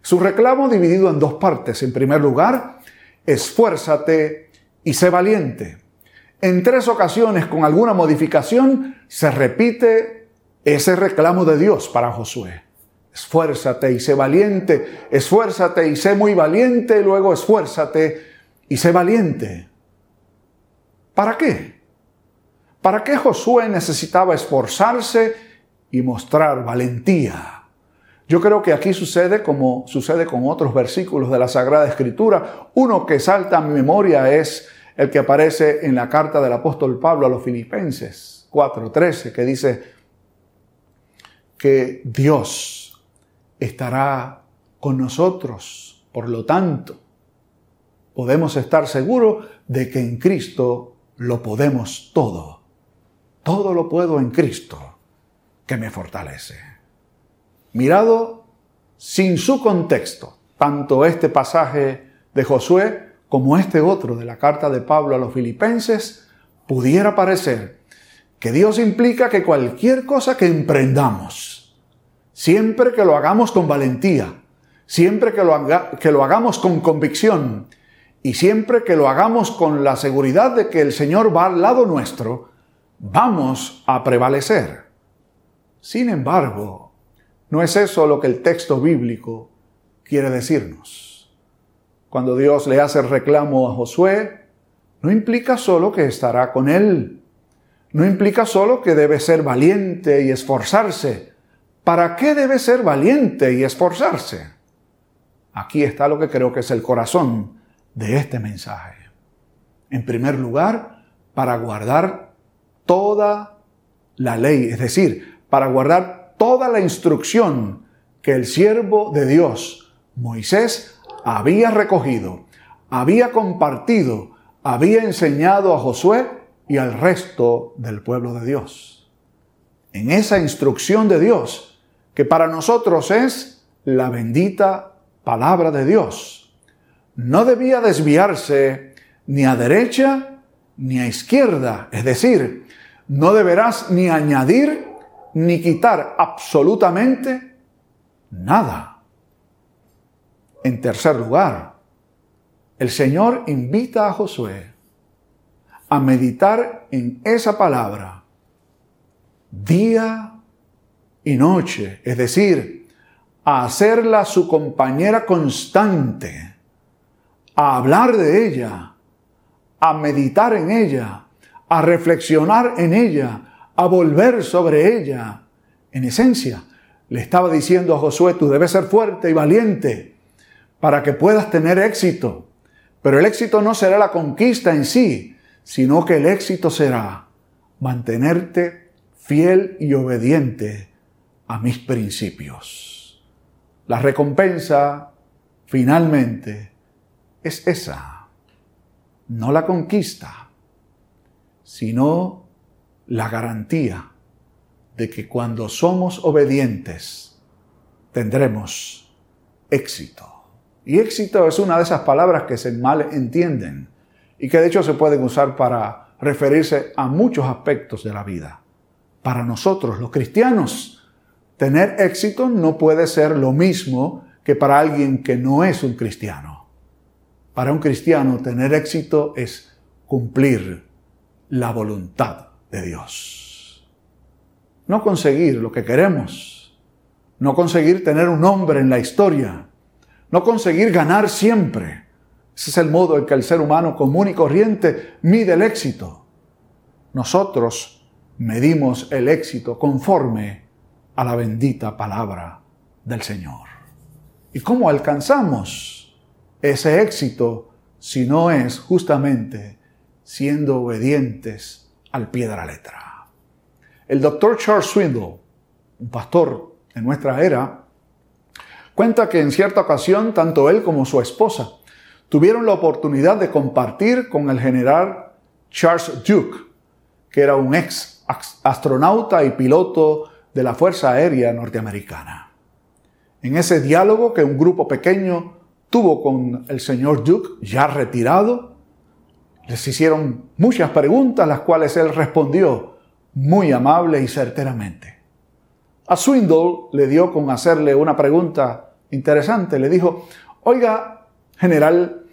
Su 0.00 0.18
reclamo 0.18 0.68
dividido 0.68 1.08
en 1.10 1.20
dos 1.20 1.34
partes. 1.34 1.80
En 1.84 1.92
primer 1.92 2.20
lugar, 2.20 2.80
esfuérzate 3.24 4.51
y 4.84 4.94
sé 4.94 5.10
valiente. 5.10 5.78
En 6.40 6.62
tres 6.62 6.88
ocasiones, 6.88 7.46
con 7.46 7.64
alguna 7.64 7.94
modificación, 7.94 8.96
se 9.08 9.30
repite 9.30 10.28
ese 10.64 10.96
reclamo 10.96 11.44
de 11.44 11.58
Dios 11.58 11.88
para 11.88 12.12
Josué. 12.12 12.62
Esfuérzate 13.14 13.92
y 13.92 14.00
sé 14.00 14.14
valiente, 14.14 15.06
esfuérzate 15.10 15.88
y 15.88 15.96
sé 15.96 16.14
muy 16.14 16.34
valiente, 16.34 17.00
y 17.00 17.04
luego 17.04 17.32
esfuérzate 17.32 18.26
y 18.68 18.76
sé 18.76 18.90
valiente. 18.90 19.68
¿Para 21.14 21.36
qué? 21.36 21.80
¿Para 22.80 23.04
qué 23.04 23.16
Josué 23.16 23.68
necesitaba 23.68 24.34
esforzarse 24.34 25.36
y 25.90 26.02
mostrar 26.02 26.64
valentía? 26.64 27.61
Yo 28.28 28.40
creo 28.40 28.62
que 28.62 28.72
aquí 28.72 28.94
sucede 28.94 29.42
como 29.42 29.84
sucede 29.86 30.26
con 30.26 30.46
otros 30.46 30.72
versículos 30.72 31.30
de 31.30 31.38
la 31.38 31.48
Sagrada 31.48 31.88
Escritura. 31.88 32.68
Uno 32.74 33.04
que 33.04 33.18
salta 33.18 33.58
a 33.58 33.60
mi 33.60 33.74
memoria 33.74 34.32
es 34.32 34.68
el 34.96 35.10
que 35.10 35.18
aparece 35.18 35.86
en 35.86 35.94
la 35.94 36.08
carta 36.08 36.40
del 36.40 36.52
apóstol 36.52 36.98
Pablo 36.98 37.26
a 37.26 37.30
los 37.30 37.42
filipenses 37.42 38.48
4:13, 38.50 39.32
que 39.32 39.44
dice 39.44 39.82
que 41.58 42.02
Dios 42.04 43.02
estará 43.58 44.42
con 44.80 44.98
nosotros. 44.98 46.04
Por 46.12 46.28
lo 46.28 46.44
tanto, 46.44 47.00
podemos 48.14 48.56
estar 48.56 48.86
seguros 48.86 49.46
de 49.66 49.88
que 49.88 50.00
en 50.00 50.18
Cristo 50.18 50.96
lo 51.16 51.42
podemos 51.42 52.12
todo. 52.12 52.60
Todo 53.42 53.74
lo 53.74 53.88
puedo 53.88 54.18
en 54.18 54.30
Cristo 54.30 54.98
que 55.66 55.76
me 55.76 55.90
fortalece 55.90 56.71
mirado 57.72 58.44
sin 58.96 59.38
su 59.38 59.62
contexto, 59.62 60.36
tanto 60.58 61.04
este 61.04 61.28
pasaje 61.28 62.10
de 62.34 62.44
Josué 62.44 63.12
como 63.28 63.56
este 63.58 63.80
otro 63.80 64.14
de 64.14 64.24
la 64.24 64.38
carta 64.38 64.70
de 64.70 64.80
Pablo 64.80 65.14
a 65.14 65.18
los 65.18 65.32
filipenses, 65.32 66.28
pudiera 66.66 67.14
parecer 67.14 67.80
que 68.38 68.52
Dios 68.52 68.78
implica 68.78 69.28
que 69.28 69.42
cualquier 69.42 70.04
cosa 70.04 70.36
que 70.36 70.46
emprendamos, 70.46 71.74
siempre 72.32 72.92
que 72.92 73.04
lo 73.04 73.16
hagamos 73.16 73.52
con 73.52 73.66
valentía, 73.68 74.34
siempre 74.86 75.32
que 75.32 75.42
lo, 75.42 75.66
que 75.98 76.12
lo 76.12 76.24
hagamos 76.24 76.58
con 76.58 76.80
convicción 76.80 77.66
y 78.22 78.34
siempre 78.34 78.84
que 78.84 78.96
lo 78.96 79.08
hagamos 79.08 79.50
con 79.50 79.82
la 79.82 79.96
seguridad 79.96 80.54
de 80.54 80.68
que 80.68 80.80
el 80.80 80.92
Señor 80.92 81.34
va 81.34 81.46
al 81.46 81.62
lado 81.62 81.86
nuestro, 81.86 82.50
vamos 82.98 83.82
a 83.86 84.04
prevalecer. 84.04 84.84
Sin 85.80 86.08
embargo, 86.08 86.91
no 87.52 87.62
es 87.62 87.76
eso 87.76 88.06
lo 88.06 88.18
que 88.18 88.28
el 88.28 88.40
texto 88.40 88.80
bíblico 88.80 89.50
quiere 90.04 90.30
decirnos. 90.30 91.30
Cuando 92.08 92.34
Dios 92.34 92.66
le 92.66 92.80
hace 92.80 92.98
el 92.98 93.10
reclamo 93.10 93.68
a 93.68 93.74
Josué, 93.74 94.46
no 95.02 95.12
implica 95.12 95.58
solo 95.58 95.92
que 95.92 96.06
estará 96.06 96.50
con 96.50 96.70
él, 96.70 97.22
no 97.92 98.06
implica 98.06 98.46
solo 98.46 98.80
que 98.80 98.94
debe 98.94 99.20
ser 99.20 99.42
valiente 99.42 100.22
y 100.24 100.30
esforzarse. 100.30 101.34
¿Para 101.84 102.16
qué 102.16 102.34
debe 102.34 102.58
ser 102.58 102.82
valiente 102.82 103.52
y 103.52 103.64
esforzarse? 103.64 104.46
Aquí 105.52 105.84
está 105.84 106.08
lo 106.08 106.18
que 106.18 106.30
creo 106.30 106.54
que 106.54 106.60
es 106.60 106.70
el 106.70 106.80
corazón 106.80 107.58
de 107.94 108.16
este 108.16 108.38
mensaje. 108.38 109.10
En 109.90 110.06
primer 110.06 110.36
lugar, 110.36 111.04
para 111.34 111.58
guardar 111.58 112.32
toda 112.86 113.58
la 114.16 114.38
ley, 114.38 114.70
es 114.70 114.78
decir, 114.78 115.42
para 115.50 115.66
guardar 115.66 116.21
toda 116.36 116.68
la 116.68 116.80
instrucción 116.80 117.86
que 118.22 118.32
el 118.32 118.46
siervo 118.46 119.10
de 119.12 119.26
Dios, 119.26 119.92
Moisés, 120.14 121.00
había 121.24 121.70
recogido, 121.70 122.44
había 122.90 123.32
compartido, 123.32 124.32
había 124.62 125.02
enseñado 125.02 125.74
a 125.74 125.78
Josué 125.78 126.26
y 126.68 126.78
al 126.78 126.94
resto 126.94 127.74
del 127.76 128.02
pueblo 128.02 128.34
de 128.34 128.46
Dios. 128.46 129.10
En 129.92 130.10
esa 130.10 130.38
instrucción 130.38 131.08
de 131.08 131.20
Dios, 131.20 131.80
que 132.14 132.24
para 132.24 132.46
nosotros 132.46 133.10
es 133.10 133.64
la 133.84 134.10
bendita 134.10 134.94
palabra 135.24 135.70
de 135.70 135.84
Dios, 135.84 136.54
no 137.16 137.44
debía 137.44 137.80
desviarse 137.80 138.94
ni 139.26 139.44
a 139.44 139.56
derecha 139.56 140.40
ni 140.76 140.98
a 140.98 141.06
izquierda, 141.06 141.88
es 141.92 142.04
decir, 142.04 142.66
no 143.08 143.34
deberás 143.34 143.90
ni 143.90 144.08
añadir 144.08 144.91
ni 145.34 145.60
quitar 145.60 146.14
absolutamente 146.18 147.56
nada. 148.30 148.98
En 150.64 150.80
tercer 150.80 151.16
lugar, 151.16 151.74
el 152.78 152.90
Señor 152.90 153.44
invita 153.46 154.08
a 154.08 154.12
Josué 154.12 154.72
a 155.88 156.00
meditar 156.00 156.86
en 156.90 157.20
esa 157.24 157.58
palabra 157.58 158.24
día 159.50 160.32
y 161.22 161.36
noche, 161.36 162.00
es 162.02 162.16
decir, 162.16 162.88
a 163.44 163.64
hacerla 163.64 164.24
su 164.24 164.48
compañera 164.48 165.26
constante, 165.26 166.56
a 167.54 167.76
hablar 167.76 168.16
de 168.16 168.48
ella, 168.48 168.94
a 169.78 169.92
meditar 169.94 170.54
en 170.54 170.70
ella, 170.70 171.24
a 171.68 171.82
reflexionar 171.82 172.74
en 172.78 172.94
ella, 172.94 173.51
a 173.76 173.86
volver 173.86 174.42
sobre 174.44 174.98
ella. 174.98 175.42
En 175.90 176.04
esencia, 176.04 176.64
le 177.08 177.20
estaba 177.20 177.52
diciendo 177.52 177.94
a 177.94 177.98
Josué, 177.98 178.34
tú 178.34 178.48
debes 178.48 178.70
ser 178.70 178.84
fuerte 178.84 179.30
y 179.30 179.32
valiente 179.32 180.14
para 180.80 181.02
que 181.02 181.12
puedas 181.12 181.50
tener 181.50 181.78
éxito. 181.78 182.48
Pero 183.02 183.18
el 183.18 183.26
éxito 183.26 183.60
no 183.60 183.74
será 183.74 183.98
la 183.98 184.10
conquista 184.10 184.74
en 184.74 184.84
sí, 184.84 185.36
sino 185.62 186.04
que 186.04 186.16
el 186.16 186.26
éxito 186.26 186.70
será 186.70 187.26
mantenerte 187.80 188.90
fiel 189.16 189.76
y 189.80 189.92
obediente 189.94 190.88
a 191.46 191.58
mis 191.58 191.78
principios. 191.78 193.22
La 193.86 193.98
recompensa, 193.98 195.10
finalmente, 195.66 196.72
es 197.42 197.66
esa. 197.66 198.28
No 199.28 199.52
la 199.52 199.66
conquista, 199.66 200.48
sino 201.62 202.41
la 203.12 203.28
garantía 203.28 204.10
de 204.96 205.10
que 205.10 205.28
cuando 205.28 205.68
somos 205.68 206.24
obedientes 206.24 207.38
tendremos 208.10 209.14
éxito. 209.70 210.24
Y 210.86 210.98
éxito 210.98 211.46
es 211.46 211.58
una 211.58 211.76
de 211.76 211.82
esas 211.82 212.00
palabras 212.00 212.44
que 212.44 212.56
se 212.56 212.72
mal 212.72 213.08
entienden 213.12 213.90
y 214.38 214.48
que 214.48 214.58
de 214.58 214.68
hecho 214.68 214.82
se 214.82 214.94
pueden 214.94 215.22
usar 215.22 215.56
para 215.56 216.14
referirse 216.22 216.94
a 216.96 217.06
muchos 217.06 217.44
aspectos 217.44 218.02
de 218.02 218.14
la 218.14 218.24
vida. 218.24 218.62
Para 219.22 219.44
nosotros, 219.44 220.00
los 220.00 220.10
cristianos, 220.10 221.12
tener 221.58 221.96
éxito 222.00 222.48
no 222.48 222.78
puede 222.78 223.06
ser 223.06 223.36
lo 223.36 223.52
mismo 223.52 224.24
que 224.42 224.56
para 224.56 224.80
alguien 224.80 225.22
que 225.22 225.36
no 225.36 225.64
es 225.64 225.82
un 225.82 225.96
cristiano. 225.96 226.66
Para 227.52 227.72
un 227.72 227.78
cristiano, 227.78 228.38
tener 228.42 228.72
éxito 228.72 229.34
es 229.36 229.78
cumplir 230.06 230.86
la 231.50 231.72
voluntad 231.72 232.51
de 232.72 232.82
Dios. 232.82 233.86
No 234.88 235.02
conseguir 235.02 235.56
lo 235.56 235.70
que 235.70 235.84
queremos, 235.84 236.76
no 237.38 237.54
conseguir 237.54 238.02
tener 238.02 238.28
un 238.28 238.40
nombre 238.40 238.80
en 238.80 238.90
la 238.90 238.98
historia, 238.98 239.68
no 240.30 240.42
conseguir 240.42 240.90
ganar 240.90 241.28
siempre. 241.28 242.06
Ese 242.56 242.70
es 242.70 242.78
el 242.78 242.90
modo 242.90 243.18
en 243.18 243.26
que 243.26 243.34
el 243.34 243.42
ser 243.42 243.60
humano 243.60 243.94
común 243.94 244.28
y 244.28 244.34
corriente 244.34 245.18
mide 245.22 245.52
el 245.52 245.62
éxito. 245.62 246.26
Nosotros 247.12 248.10
medimos 248.38 249.12
el 249.12 249.28
éxito 249.28 249.78
conforme 249.78 250.64
a 251.14 251.24
la 251.24 251.36
bendita 251.36 251.96
palabra 251.96 252.60
del 253.04 253.22
Señor. 253.22 253.68
¿Y 254.54 254.60
cómo 254.60 254.88
alcanzamos 254.88 256.18
ese 256.62 257.02
éxito 257.02 257.70
si 257.98 258.26
no 258.26 258.50
es 258.50 258.78
justamente 258.78 259.78
siendo 260.22 260.82
obedientes 260.82 261.81
al 262.12 262.30
pie 262.30 262.48
de 262.48 262.56
la 262.56 262.66
letra? 262.66 263.26
El 264.06 264.20
doctor 264.20 264.56
Charles 264.58 264.86
Swindle, 264.86 265.38
un 265.98 266.10
pastor 266.10 266.76
en 266.94 267.04
nuestra 267.04 267.42
era, 267.42 267.84
cuenta 268.94 269.28
que 269.28 269.40
en 269.40 269.50
cierta 269.50 269.80
ocasión 269.80 270.34
tanto 270.34 270.68
él 270.68 270.82
como 270.82 271.04
su 271.04 271.20
esposa 271.20 271.70
tuvieron 272.28 272.66
la 272.66 272.72
oportunidad 272.72 273.36
de 273.36 273.50
compartir 273.50 274.28
con 274.28 274.50
el 274.50 274.60
general 274.60 275.32
Charles 275.70 276.22
Duke, 276.26 276.58
que 277.30 277.40
era 277.40 277.56
un 277.56 277.74
ex 277.74 278.24
astronauta 278.62 279.44
y 279.44 279.50
piloto 279.50 280.30
de 280.54 280.62
la 280.62 280.74
Fuerza 280.74 281.12
Aérea 281.12 281.52
Norteamericana. 281.52 282.52
En 283.42 283.56
ese 283.56 283.80
diálogo 283.80 284.32
que 284.32 284.44
un 284.44 284.56
grupo 284.56 284.86
pequeño 284.86 285.56
tuvo 285.90 286.22
con 286.22 286.64
el 286.68 286.80
señor 286.80 287.24
Duke, 287.24 287.48
ya 287.60 287.86
retirado, 287.86 288.71
les 289.72 289.88
hicieron 289.88 290.50
muchas 290.58 290.90
preguntas, 290.90 291.48
las 291.48 291.60
cuales 291.60 291.96
él 291.96 292.14
respondió 292.14 292.98
muy 293.32 293.72
amable 293.72 294.22
y 294.22 294.28
certeramente. 294.28 295.20
A 296.06 296.14
Swindle 296.14 296.90
le 296.92 297.06
dio 297.06 297.32
con 297.32 297.48
hacerle 297.48 297.94
una 297.94 298.14
pregunta 298.14 298.90
interesante. 299.10 299.78
Le 299.78 299.88
dijo, 299.88 300.28
oiga, 300.64 301.24
general, 301.56 302.26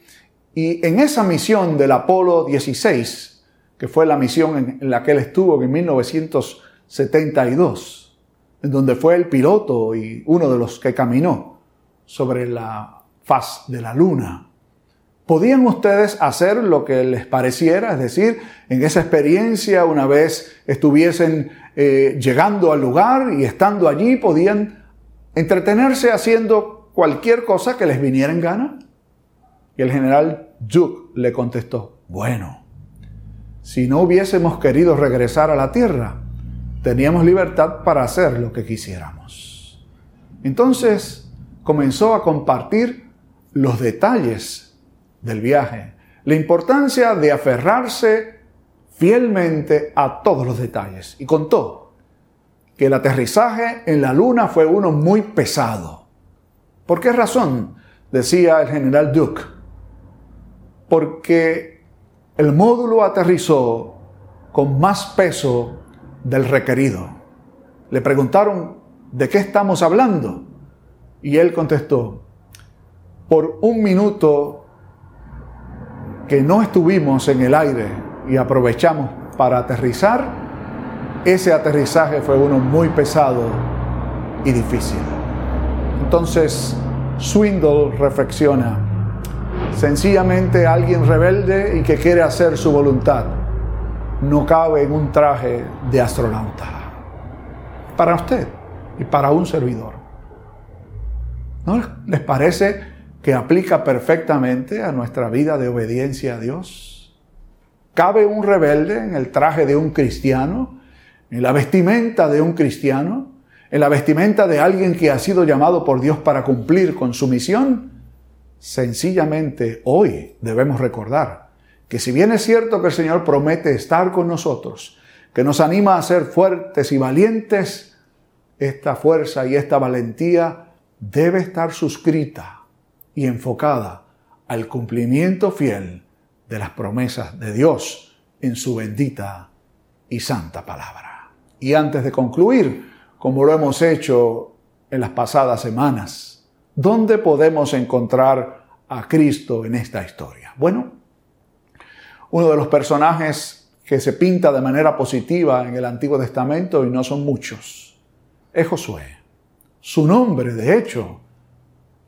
y 0.53 0.85
en 0.85 0.99
esa 0.99 1.23
misión 1.23 1.77
del 1.77 1.93
Apolo 1.93 2.43
16, 2.43 3.45
que 3.77 3.87
fue 3.87 4.05
la 4.05 4.17
misión 4.17 4.77
en 4.81 4.89
la 4.89 5.01
que 5.01 5.11
él 5.11 5.19
estuvo 5.19 5.63
en 5.63 5.71
1972, 5.71 8.19
en 8.63 8.69
donde 8.69 8.95
fue 8.95 9.15
el 9.15 9.29
piloto 9.29 9.95
y 9.95 10.23
uno 10.25 10.49
de 10.49 10.57
los 10.57 10.77
que 10.77 10.93
caminó 10.93 11.61
sobre 12.03 12.49
la 12.49 13.01
faz 13.23 13.63
de 13.69 13.79
la 13.79 13.93
luna. 13.93 14.48
¿Podían 15.29 15.63
ustedes 15.67 16.17
hacer 16.21 16.57
lo 16.57 16.85
que 16.85 17.03
les 17.03 17.23
pareciera? 17.27 17.93
Es 17.93 17.99
decir, 17.99 18.39
en 18.67 18.81
esa 18.81 19.01
experiencia, 19.01 19.85
una 19.85 20.07
vez 20.07 20.59
estuviesen 20.65 21.51
eh, 21.75 22.17
llegando 22.19 22.71
al 22.71 22.81
lugar 22.81 23.33
y 23.33 23.43
estando 23.45 23.87
allí, 23.87 24.15
podían 24.15 24.85
entretenerse 25.35 26.11
haciendo 26.11 26.89
cualquier 26.95 27.45
cosa 27.45 27.77
que 27.77 27.85
les 27.85 28.01
viniera 28.01 28.33
en 28.33 28.41
gana. 28.41 28.79
Y 29.77 29.83
el 29.83 29.91
general 29.91 30.49
Duke 30.61 31.11
le 31.13 31.31
contestó, 31.31 31.99
bueno, 32.07 32.65
si 33.61 33.87
no 33.87 34.01
hubiésemos 34.01 34.57
querido 34.57 34.95
regresar 34.95 35.51
a 35.51 35.55
la 35.55 35.71
Tierra, 35.71 36.23
teníamos 36.81 37.23
libertad 37.23 37.83
para 37.83 38.01
hacer 38.01 38.39
lo 38.39 38.51
que 38.51 38.65
quisiéramos. 38.65 39.87
Entonces 40.43 41.31
comenzó 41.61 42.15
a 42.15 42.23
compartir 42.23 43.11
los 43.53 43.79
detalles 43.79 44.68
del 45.21 45.41
viaje, 45.41 45.93
la 46.25 46.35
importancia 46.35 47.15
de 47.15 47.31
aferrarse 47.31 48.39
fielmente 48.95 49.93
a 49.95 50.21
todos 50.21 50.45
los 50.45 50.59
detalles. 50.59 51.15
Y 51.19 51.25
contó 51.25 51.93
que 52.77 52.87
el 52.87 52.93
aterrizaje 52.93 53.83
en 53.85 54.01
la 54.01 54.13
luna 54.13 54.47
fue 54.47 54.65
uno 54.65 54.91
muy 54.91 55.21
pesado. 55.21 56.07
¿Por 56.85 56.99
qué 56.99 57.11
razón? 57.11 57.75
Decía 58.11 58.61
el 58.61 58.67
general 58.67 59.11
Duke. 59.13 59.41
Porque 60.87 61.83
el 62.37 62.53
módulo 62.53 63.03
aterrizó 63.03 63.97
con 64.51 64.79
más 64.79 65.07
peso 65.15 65.81
del 66.23 66.45
requerido. 66.45 67.09
Le 67.91 68.01
preguntaron, 68.01 68.77
¿de 69.11 69.29
qué 69.29 69.39
estamos 69.39 69.81
hablando? 69.81 70.43
Y 71.21 71.37
él 71.37 71.53
contestó, 71.53 72.23
por 73.27 73.59
un 73.61 73.83
minuto 73.83 74.58
que 76.29 76.41
no 76.41 76.61
estuvimos 76.61 77.27
en 77.27 77.41
el 77.41 77.53
aire 77.53 77.87
y 78.29 78.37
aprovechamos 78.37 79.09
para 79.35 79.57
aterrizar, 79.57 80.23
ese 81.25 81.51
aterrizaje 81.51 82.21
fue 82.21 82.37
uno 82.37 82.59
muy 82.59 82.87
pesado 82.89 83.43
y 84.45 84.51
difícil. 84.51 84.99
Entonces, 86.03 86.77
Swindle 87.17 87.97
reflexiona, 87.97 88.77
sencillamente 89.75 90.65
alguien 90.65 91.05
rebelde 91.05 91.79
y 91.79 91.83
que 91.83 91.95
quiere 91.95 92.21
hacer 92.21 92.57
su 92.57 92.71
voluntad 92.71 93.25
no 94.21 94.45
cabe 94.45 94.83
en 94.83 94.91
un 94.91 95.11
traje 95.11 95.63
de 95.89 96.01
astronauta. 96.01 96.65
Para 97.95 98.15
usted 98.15 98.47
y 98.97 99.03
para 99.03 99.31
un 99.31 99.45
servidor. 99.45 99.93
¿No 101.65 101.81
les 102.05 102.19
parece 102.21 102.98
aplica 103.33 103.83
perfectamente 103.83 104.83
a 104.83 104.91
nuestra 104.91 105.29
vida 105.29 105.57
de 105.57 105.67
obediencia 105.67 106.35
a 106.35 106.39
Dios? 106.39 107.17
¿Cabe 107.93 108.25
un 108.25 108.43
rebelde 108.43 108.97
en 108.97 109.15
el 109.15 109.29
traje 109.29 109.65
de 109.65 109.75
un 109.75 109.89
cristiano? 109.89 110.79
¿En 111.29 111.41
la 111.41 111.51
vestimenta 111.51 112.29
de 112.29 112.41
un 112.41 112.53
cristiano? 112.53 113.31
¿En 113.71 113.81
la 113.81 113.89
vestimenta 113.89 114.47
de 114.47 114.59
alguien 114.59 114.95
que 114.95 115.11
ha 115.11 115.19
sido 115.19 115.43
llamado 115.43 115.83
por 115.83 115.99
Dios 115.99 116.17
para 116.17 116.43
cumplir 116.43 116.95
con 116.95 117.13
su 117.13 117.27
misión? 117.27 117.91
Sencillamente 118.57 119.81
hoy 119.83 120.35
debemos 120.41 120.79
recordar 120.79 121.49
que 121.87 121.99
si 121.99 122.11
bien 122.11 122.31
es 122.31 122.43
cierto 122.43 122.81
que 122.81 122.87
el 122.87 122.93
Señor 122.93 123.23
promete 123.23 123.73
estar 123.73 124.11
con 124.11 124.27
nosotros, 124.27 124.97
que 125.33 125.43
nos 125.43 125.59
anima 125.59 125.97
a 125.97 126.01
ser 126.01 126.23
fuertes 126.23 126.91
y 126.91 126.97
valientes, 126.97 127.97
esta 128.59 128.95
fuerza 128.95 129.45
y 129.45 129.55
esta 129.55 129.77
valentía 129.77 130.67
debe 130.99 131.39
estar 131.39 131.71
suscrita 131.71 132.58
y 133.15 133.25
enfocada 133.25 134.05
al 134.47 134.67
cumplimiento 134.67 135.51
fiel 135.51 136.03
de 136.47 136.59
las 136.59 136.71
promesas 136.71 137.39
de 137.39 137.53
Dios 137.53 138.17
en 138.41 138.55
su 138.55 138.75
bendita 138.75 139.49
y 140.09 140.19
santa 140.19 140.65
palabra. 140.65 141.31
Y 141.59 141.73
antes 141.73 142.03
de 142.03 142.11
concluir, 142.11 142.89
como 143.17 143.43
lo 143.43 143.53
hemos 143.53 143.81
hecho 143.81 144.55
en 144.89 145.01
las 145.01 145.11
pasadas 145.11 145.61
semanas, 145.61 146.47
¿dónde 146.75 147.17
podemos 147.17 147.73
encontrar 147.73 148.65
a 148.87 149.07
Cristo 149.07 149.65
en 149.65 149.75
esta 149.75 150.03
historia? 150.03 150.53
Bueno, 150.57 150.93
uno 152.31 152.49
de 152.49 152.57
los 152.57 152.67
personajes 152.67 153.69
que 153.83 153.99
se 153.99 154.13
pinta 154.13 154.51
de 154.51 154.61
manera 154.61 154.95
positiva 154.95 155.67
en 155.67 155.75
el 155.75 155.85
Antiguo 155.85 156.19
Testamento, 156.19 156.85
y 156.85 156.89
no 156.89 157.03
son 157.03 157.25
muchos, 157.25 157.99
es 158.53 158.67
Josué. 158.67 159.17
Su 159.81 160.05
nombre, 160.05 160.53
de 160.53 160.77
hecho, 160.77 161.21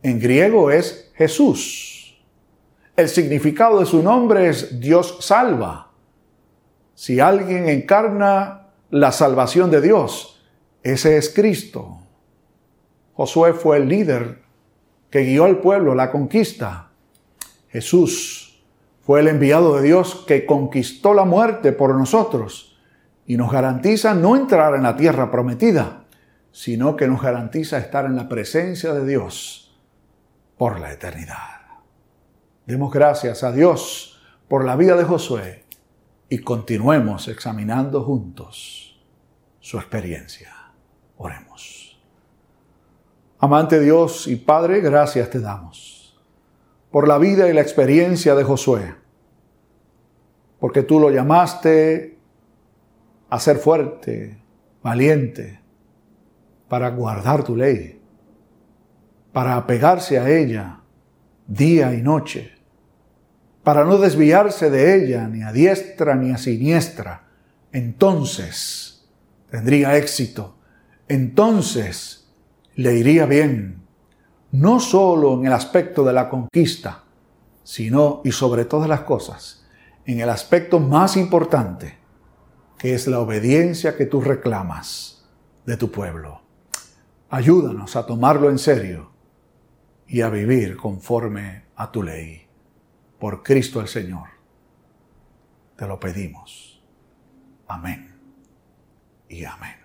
en 0.04 0.20
griego 0.20 0.72
es 0.72 1.12
Jesús. 1.16 2.20
El 2.96 3.08
significado 3.10 3.80
de 3.80 3.86
su 3.86 4.02
nombre 4.02 4.50
es 4.50 4.80
Dios 4.80 5.18
salva. 5.22 5.92
Si 6.96 7.20
alguien 7.20 7.70
encarna 7.70 8.68
la 8.90 9.12
salvación 9.12 9.72
de 9.72 9.82
Dios, 9.82 10.44
ese 10.84 11.18
es 11.18 11.30
Cristo. 11.30 12.00
Josué 13.14 13.54
fue 13.54 13.78
el 13.78 13.88
líder 13.88 14.42
que 15.10 15.22
guió 15.22 15.46
al 15.46 15.60
pueblo 15.60 15.92
a 15.94 15.96
la 15.96 16.12
conquista. 16.12 16.92
Jesús 17.70 18.64
fue 19.02 19.22
el 19.22 19.28
enviado 19.28 19.78
de 19.78 19.84
Dios 19.84 20.24
que 20.28 20.46
conquistó 20.46 21.14
la 21.14 21.26
muerte 21.26 21.72
por 21.72 21.96
nosotros 21.96 22.80
y 23.26 23.38
nos 23.38 23.52
garantiza 23.52 24.14
no 24.14 24.36
entrar 24.36 24.76
en 24.76 24.84
la 24.84 24.96
tierra 24.98 25.32
prometida, 25.32 26.06
sino 26.52 26.96
que 26.96 27.08
nos 27.08 27.22
garantiza 27.22 27.78
estar 27.78 28.06
en 28.06 28.16
la 28.16 28.28
presencia 28.28 28.94
de 28.94 29.06
Dios 29.06 29.71
por 30.62 30.80
la 30.80 30.94
eternidad. 30.94 31.60
Demos 32.68 32.94
gracias 32.94 33.44
a 33.44 33.52
Dios 33.52 34.22
por 34.48 34.64
la 34.64 34.76
vida 34.76 34.96
de 34.96 35.04
Josué 35.04 35.64
y 36.30 36.38
continuemos 36.38 37.28
examinando 37.30 38.04
juntos 38.04 39.04
su 39.60 39.80
experiencia. 39.80 40.54
Oremos. 41.18 42.00
Amante 43.40 43.80
Dios 43.80 44.28
y 44.28 44.36
Padre, 44.36 44.82
gracias 44.82 45.32
te 45.32 45.40
damos 45.40 46.22
por 46.92 47.08
la 47.08 47.18
vida 47.18 47.50
y 47.50 47.54
la 47.54 47.62
experiencia 47.62 48.36
de 48.36 48.44
Josué, 48.44 48.94
porque 50.60 50.84
tú 50.84 51.00
lo 51.00 51.10
llamaste 51.10 52.20
a 53.32 53.40
ser 53.40 53.58
fuerte, 53.58 54.40
valiente, 54.84 55.60
para 56.68 56.92
guardar 56.92 57.44
tu 57.44 57.56
ley, 57.56 58.01
para 59.32 59.56
apegarse 59.56 60.20
a 60.20 60.30
ella 60.30 60.80
día 61.48 61.94
y 61.94 62.02
noche, 62.02 62.54
para 63.64 63.86
no 63.86 63.98
desviarse 63.98 64.70
de 64.70 64.96
ella 64.96 65.28
ni 65.28 65.44
a 65.44 65.52
diestra 65.52 66.16
ni 66.16 66.32
a 66.32 66.38
siniestra. 66.38 67.28
Entonces 67.72 69.08
tendría 69.50 69.98
éxito, 69.98 70.56
entonces 71.08 72.30
le 72.76 72.96
iría 72.96 73.26
bien 73.26 73.82
no 74.52 74.80
solo 74.80 75.36
en 75.36 75.46
el 75.46 75.54
aspecto 75.54 76.04
de 76.04 76.14
la 76.14 76.30
conquista, 76.30 77.04
sino 77.64 78.22
y 78.26 78.32
sobre 78.32 78.66
todas 78.66 78.90
las 78.90 79.02
cosas, 79.02 79.66
en 80.06 80.20
el 80.20 80.30
aspecto 80.30 80.80
más 80.80 81.16
importante, 81.16 81.98
que 82.78 82.94
es 82.94 83.08
la 83.08 83.20
obediencia 83.20 83.96
que 83.96 84.06
tú 84.06 84.20
reclamas 84.20 85.24
de 85.66 85.78
tu 85.78 85.92
pueblo. 85.92 86.42
Ayúdanos 87.30 87.96
a 87.96 88.06
tomarlo 88.06 88.50
en 88.50 88.58
serio 88.58 89.11
y 90.12 90.22
a 90.22 90.30
vivir 90.30 90.76
conforme 90.76 91.64
a 91.78 91.90
tu 91.90 92.04
ley. 92.04 92.46
Por 93.18 93.44
Cristo 93.44 93.80
el 93.80 93.88
Señor. 93.88 94.28
Te 95.78 95.88
lo 95.88 96.00
pedimos. 96.00 96.84
Amén 97.68 98.14
y 99.30 99.46
amén. 99.46 99.81